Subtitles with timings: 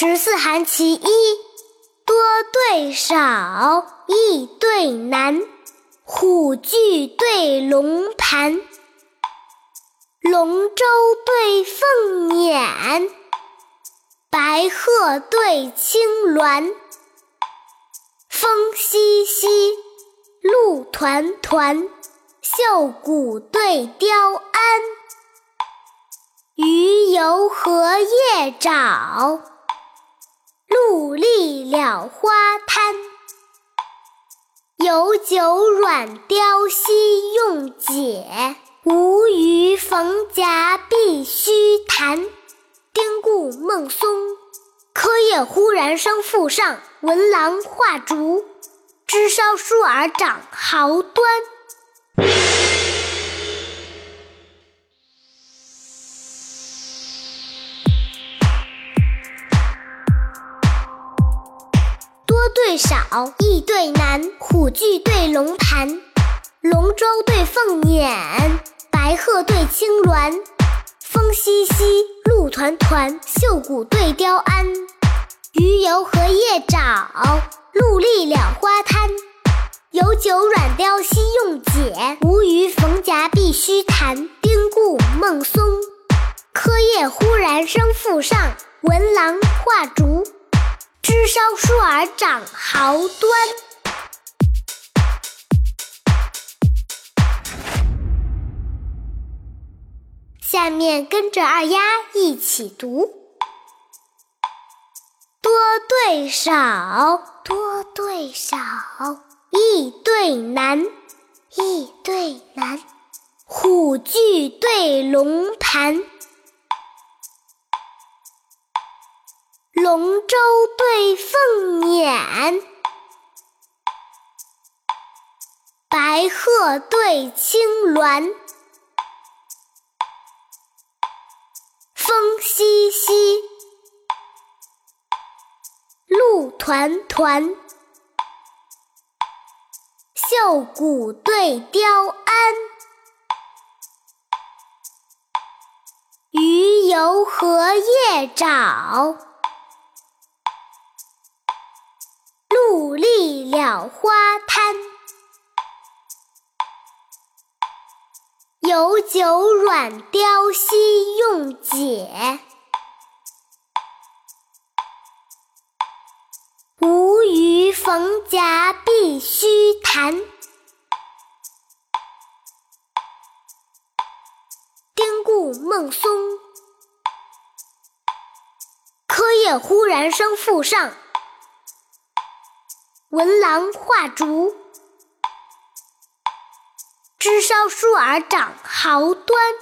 [0.00, 1.00] 十四寒其一，
[2.06, 2.14] 多
[2.52, 5.42] 对少，易对难。
[6.04, 8.60] 虎踞对龙盘，
[10.20, 10.84] 龙舟
[11.26, 13.10] 对凤辇，
[14.30, 16.00] 白鹤对青
[16.32, 16.72] 鸾。
[18.28, 19.74] 风淅淅，
[20.42, 21.88] 露团团，
[22.40, 24.80] 绣鼓对雕鞍。
[26.54, 29.40] 鱼游荷叶沼，
[30.68, 32.94] 鹿立了花滩。
[34.76, 41.50] 有酒软雕溪用解，无鱼逢夹必须
[41.88, 42.22] 弹。
[42.92, 44.36] 丁固孟松，
[44.92, 46.80] 柯叶忽然生腹上。
[47.00, 48.44] 闻郎画竹，
[49.06, 51.26] 枝梢疏而长毫端。
[62.54, 64.22] 对少，易对难。
[64.38, 66.00] 虎踞对龙盘，
[66.60, 68.58] 龙舟对凤辇，
[68.90, 70.40] 白鹤对青鸾。
[71.00, 74.66] 风淅淅，露团团，绣鼓对雕鞍。
[75.52, 77.06] 鱼游荷叶沼，
[77.72, 79.10] 鹿立蓼花滩。
[79.90, 84.28] 有酒软雕溪用解，无鱼逢夹必须弹。
[84.40, 85.62] 丁固孟松，
[86.52, 88.38] 柯叶忽然生腹上。
[88.82, 90.24] 闻郎画竹，
[91.28, 93.30] 枝梢疏而长毫端。
[100.40, 101.78] 下面跟着二丫
[102.14, 103.12] 一起读。
[105.42, 105.52] 多
[105.86, 108.56] 对少，多对少，
[109.50, 110.82] 易对难，
[111.56, 112.80] 易对难。
[113.44, 116.02] 虎踞对龙盘，
[119.82, 120.36] 龙舟
[120.76, 122.62] 对凤辇，
[125.88, 127.60] 白鹤对青
[127.94, 128.34] 鸾。
[131.94, 133.40] 风淅淅。
[136.08, 137.54] 露团团，
[140.14, 142.54] 绣鼓对雕鞍。
[146.32, 149.27] 鱼游荷叶沼，
[152.68, 154.76] 鹿立了花滩。
[158.60, 162.40] 有酒软雕溪用解。
[167.72, 169.46] 逢夹必须
[169.82, 170.20] 弹。
[174.94, 176.10] 丁固孟松，
[179.06, 180.92] 柯叶忽然生腹上。
[183.10, 184.54] 文郎画竹，
[187.18, 189.54] 枝梢疏而长毫端。